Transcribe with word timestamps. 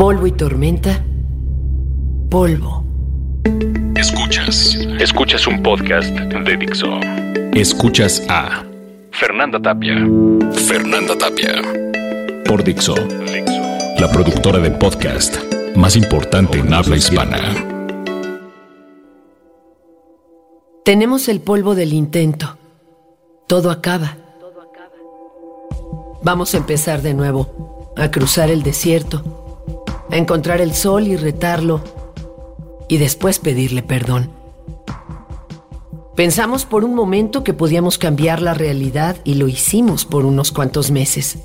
Polvo 0.00 0.26
y 0.26 0.32
tormenta. 0.32 1.04
Polvo. 2.30 2.82
Escuchas. 3.94 4.74
Escuchas 4.98 5.46
un 5.46 5.62
podcast 5.62 6.08
de 6.08 6.56
Dixo. 6.56 6.88
Escuchas 7.52 8.24
a 8.30 8.64
Fernanda 9.10 9.60
Tapia. 9.60 9.96
Fernanda 10.66 11.18
Tapia. 11.18 11.52
Por 12.46 12.64
Dixo. 12.64 12.94
La 13.98 14.10
productora 14.10 14.58
de 14.60 14.70
podcast 14.70 15.36
más 15.76 15.96
importante 15.96 16.60
en 16.60 16.72
habla 16.72 16.96
hispana. 16.96 17.36
Tenemos 20.82 21.28
el 21.28 21.42
polvo 21.42 21.74
del 21.74 21.92
intento. 21.92 22.56
Todo 23.46 23.70
acaba. 23.70 24.16
Vamos 26.22 26.54
a 26.54 26.56
empezar 26.56 27.02
de 27.02 27.12
nuevo, 27.12 27.92
a 27.98 28.10
cruzar 28.10 28.48
el 28.48 28.62
desierto, 28.62 29.39
a 30.10 30.16
encontrar 30.16 30.60
el 30.60 30.74
sol 30.74 31.06
y 31.06 31.16
retarlo, 31.16 31.80
y 32.88 32.98
después 32.98 33.38
pedirle 33.38 33.82
perdón. 33.82 34.30
Pensamos 36.16 36.66
por 36.66 36.84
un 36.84 36.94
momento 36.94 37.44
que 37.44 37.54
podíamos 37.54 37.96
cambiar 37.96 38.42
la 38.42 38.52
realidad 38.52 39.16
y 39.24 39.34
lo 39.34 39.48
hicimos 39.48 40.04
por 40.04 40.26
unos 40.26 40.52
cuantos 40.52 40.90
meses. 40.90 41.38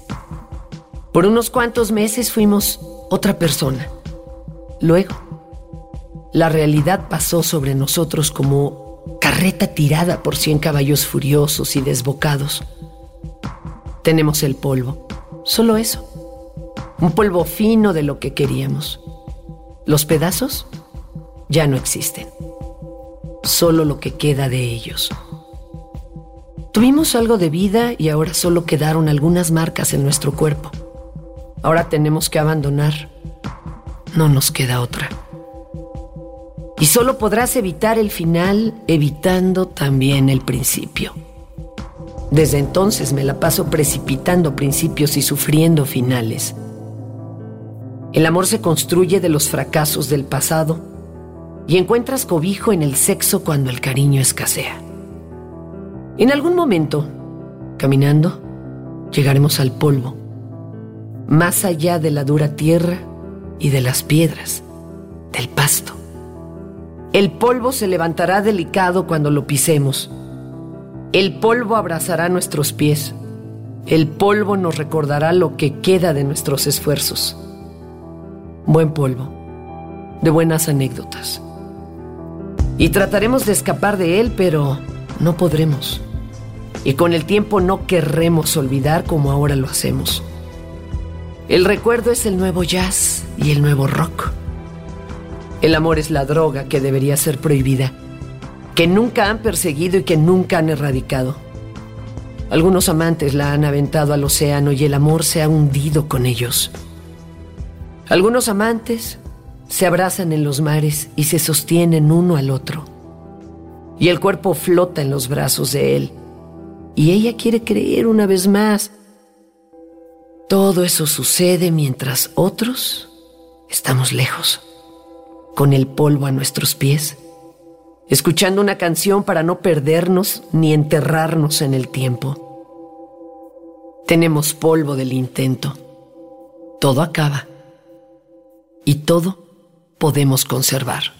Por 1.13 1.25
unos 1.25 1.49
cuantos 1.49 1.91
meses 1.91 2.31
fuimos 2.31 2.81
otra 3.09 3.39
persona. 3.39 3.87
Luego, 4.81 5.15
la 6.33 6.49
realidad 6.49 7.07
pasó 7.07 7.41
sobre 7.41 7.75
nosotros 7.75 8.31
como 8.31 9.17
carreta 9.21 9.67
tirada 9.67 10.23
por 10.23 10.35
cien 10.35 10.59
caballos 10.59 11.05
furiosos 11.05 11.77
y 11.77 11.81
desbocados. 11.81 12.63
Tenemos 14.03 14.43
el 14.43 14.55
polvo, 14.55 15.07
solo 15.45 15.77
eso. 15.77 16.14
Un 16.99 17.11
polvo 17.11 17.43
fino 17.43 17.93
de 17.93 18.03
lo 18.03 18.19
que 18.19 18.33
queríamos. 18.33 19.01
Los 19.85 20.05
pedazos 20.05 20.65
ya 21.49 21.67
no 21.67 21.75
existen. 21.75 22.27
Solo 23.43 23.85
lo 23.85 23.99
que 23.99 24.13
queda 24.13 24.49
de 24.49 24.63
ellos. 24.63 25.11
Tuvimos 26.71 27.15
algo 27.15 27.37
de 27.37 27.49
vida 27.49 27.91
y 27.97 28.09
ahora 28.09 28.33
solo 28.33 28.65
quedaron 28.65 29.07
algunas 29.07 29.51
marcas 29.51 29.93
en 29.93 30.03
nuestro 30.03 30.33
cuerpo. 30.33 30.71
Ahora 31.61 31.89
tenemos 31.89 32.29
que 32.29 32.39
abandonar. 32.39 33.09
No 34.15 34.29
nos 34.29 34.51
queda 34.51 34.81
otra. 34.81 35.09
Y 36.79 36.87
solo 36.87 37.17
podrás 37.17 37.55
evitar 37.55 37.97
el 37.97 38.11
final 38.11 38.73
evitando 38.87 39.67
también 39.67 40.29
el 40.29 40.41
principio. 40.41 41.13
Desde 42.31 42.57
entonces 42.57 43.13
me 43.13 43.23
la 43.23 43.39
paso 43.39 43.69
precipitando 43.69 44.55
principios 44.55 45.15
y 45.15 45.21
sufriendo 45.21 45.85
finales. 45.85 46.55
El 48.15 48.25
amor 48.25 48.47
se 48.47 48.61
construye 48.61 49.19
de 49.19 49.29
los 49.29 49.49
fracasos 49.49 50.09
del 50.09 50.23
pasado 50.23 50.79
y 51.67 51.77
encuentras 51.77 52.25
cobijo 52.25 52.73
en 52.73 52.81
el 52.81 52.95
sexo 52.95 53.43
cuando 53.43 53.69
el 53.69 53.79
cariño 53.79 54.19
escasea. 54.19 54.81
En 56.17 56.31
algún 56.31 56.55
momento, 56.55 57.07
caminando, 57.77 58.41
llegaremos 59.11 59.59
al 59.59 59.71
polvo, 59.71 60.15
más 61.27 61.63
allá 61.63 61.99
de 61.99 62.09
la 62.09 62.23
dura 62.23 62.55
tierra 62.55 62.97
y 63.59 63.69
de 63.69 63.81
las 63.81 64.01
piedras, 64.01 64.63
del 65.31 65.47
pasto. 65.49 65.93
El 67.13 67.31
polvo 67.31 67.71
se 67.71 67.85
levantará 67.85 68.41
delicado 68.41 69.05
cuando 69.05 69.29
lo 69.29 69.45
pisemos 69.45 70.09
el 71.15 71.35
polvo 71.35 71.77
abrazará 71.77 72.27
nuestros 72.27 72.73
pies. 72.73 73.15
El 73.87 74.09
polvo 74.09 74.57
nos 74.57 74.77
recordará 74.77 75.31
lo 75.31 75.55
que 75.55 75.79
queda 75.79 76.13
de 76.13 76.25
nuestros 76.25 76.67
esfuerzos. 76.67 77.37
Buen 78.65 78.93
polvo, 78.93 79.29
de 80.21 80.29
buenas 80.29 80.69
anécdotas. 80.69 81.41
Y 82.77 82.89
trataremos 82.89 83.45
de 83.45 83.53
escapar 83.53 83.97
de 83.97 84.19
él, 84.19 84.33
pero 84.35 84.79
no 85.19 85.37
podremos. 85.37 86.01
Y 86.83 86.93
con 86.93 87.13
el 87.13 87.25
tiempo 87.25 87.61
no 87.61 87.87
querremos 87.87 88.57
olvidar 88.57 89.05
como 89.05 89.31
ahora 89.31 89.55
lo 89.55 89.67
hacemos. 89.67 90.23
El 91.47 91.65
recuerdo 91.65 92.11
es 92.11 92.25
el 92.25 92.37
nuevo 92.37 92.63
jazz 92.63 93.23
y 93.37 93.51
el 93.51 93.61
nuevo 93.61 93.87
rock. 93.87 94.31
El 95.61 95.75
amor 95.75 95.99
es 95.99 96.11
la 96.11 96.25
droga 96.25 96.65
que 96.65 96.81
debería 96.81 97.17
ser 97.17 97.39
prohibida 97.39 97.91
que 98.75 98.87
nunca 98.87 99.29
han 99.29 99.39
perseguido 99.39 99.97
y 99.97 100.03
que 100.03 100.17
nunca 100.17 100.57
han 100.57 100.69
erradicado. 100.69 101.37
Algunos 102.49 102.89
amantes 102.89 103.33
la 103.33 103.53
han 103.53 103.63
aventado 103.63 104.13
al 104.13 104.23
océano 104.23 104.73
y 104.73 104.83
el 104.83 104.93
amor 104.93 105.23
se 105.23 105.41
ha 105.41 105.49
hundido 105.49 106.07
con 106.07 106.25
ellos. 106.25 106.71
Algunos 108.07 108.47
amantes 108.47 109.17
se 109.67 109.85
abrazan 109.85 110.31
en 110.31 110.43
los 110.43 110.61
mares 110.61 111.09
y 111.15 111.25
se 111.25 111.39
sostienen 111.39 112.11
uno 112.11 112.37
al 112.37 112.49
otro. 112.49 112.85
Y 113.99 114.09
el 114.09 114.19
cuerpo 114.19 114.53
flota 114.53 115.01
en 115.01 115.09
los 115.09 115.27
brazos 115.27 115.71
de 115.71 115.95
él. 115.95 116.11
Y 116.95 117.11
ella 117.11 117.35
quiere 117.35 117.63
creer 117.63 118.07
una 118.07 118.25
vez 118.25 118.47
más. 118.47 118.91
Todo 120.47 120.83
eso 120.83 121.07
sucede 121.07 121.71
mientras 121.71 122.31
otros 122.35 123.09
estamos 123.69 124.13
lejos, 124.13 124.61
con 125.55 125.73
el 125.73 125.87
polvo 125.87 126.27
a 126.27 126.31
nuestros 126.31 126.75
pies 126.75 127.17
escuchando 128.09 128.61
una 128.61 128.77
canción 128.77 129.23
para 129.23 129.43
no 129.43 129.59
perdernos 129.59 130.43
ni 130.51 130.73
enterrarnos 130.73 131.61
en 131.61 131.73
el 131.73 131.89
tiempo. 131.89 132.41
Tenemos 134.05 134.53
polvo 134.53 134.95
del 134.95 135.13
intento. 135.13 135.73
Todo 136.79 137.01
acaba 137.01 137.47
y 138.85 138.95
todo 138.95 139.43
podemos 139.97 140.45
conservar. 140.45 141.15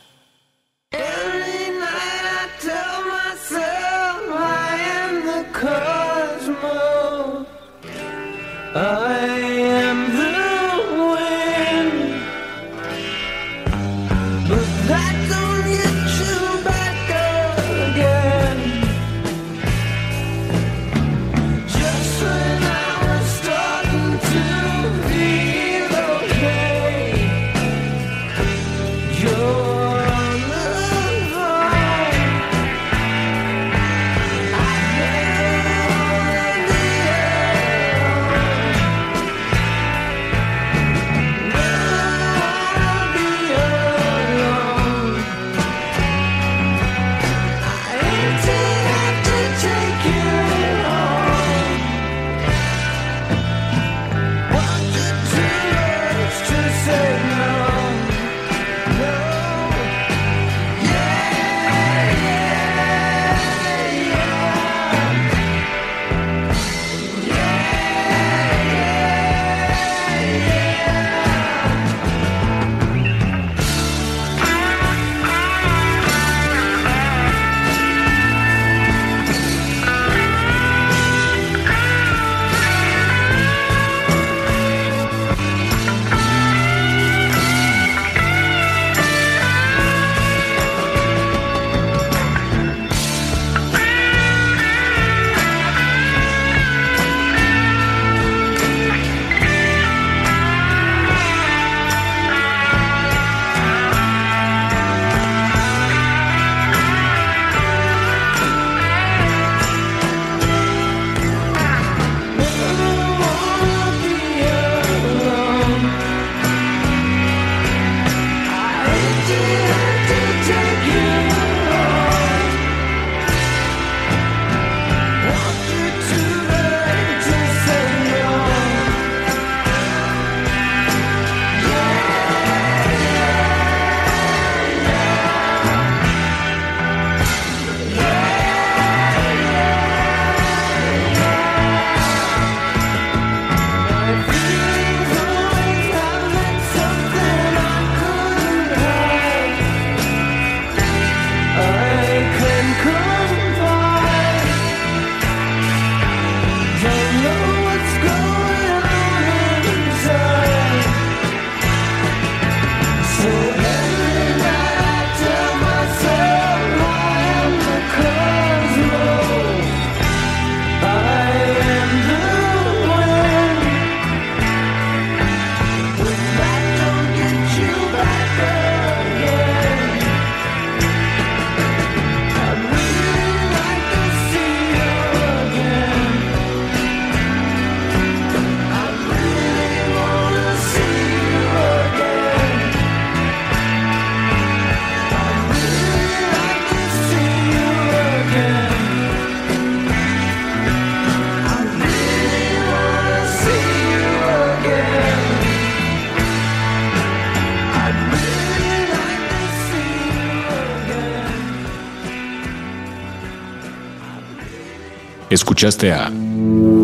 Escuchaste 215.29 215.91
a 215.91 216.11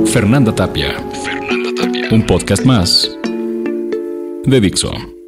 Fernanda 0.07 0.53
Tapia. 0.53 0.99
Fernanda 1.23 1.69
Tapia. 1.79 2.07
Un 2.11 2.25
podcast 2.25 2.65
más 2.65 3.09
de 4.45 4.59
Dixo. 4.59 5.20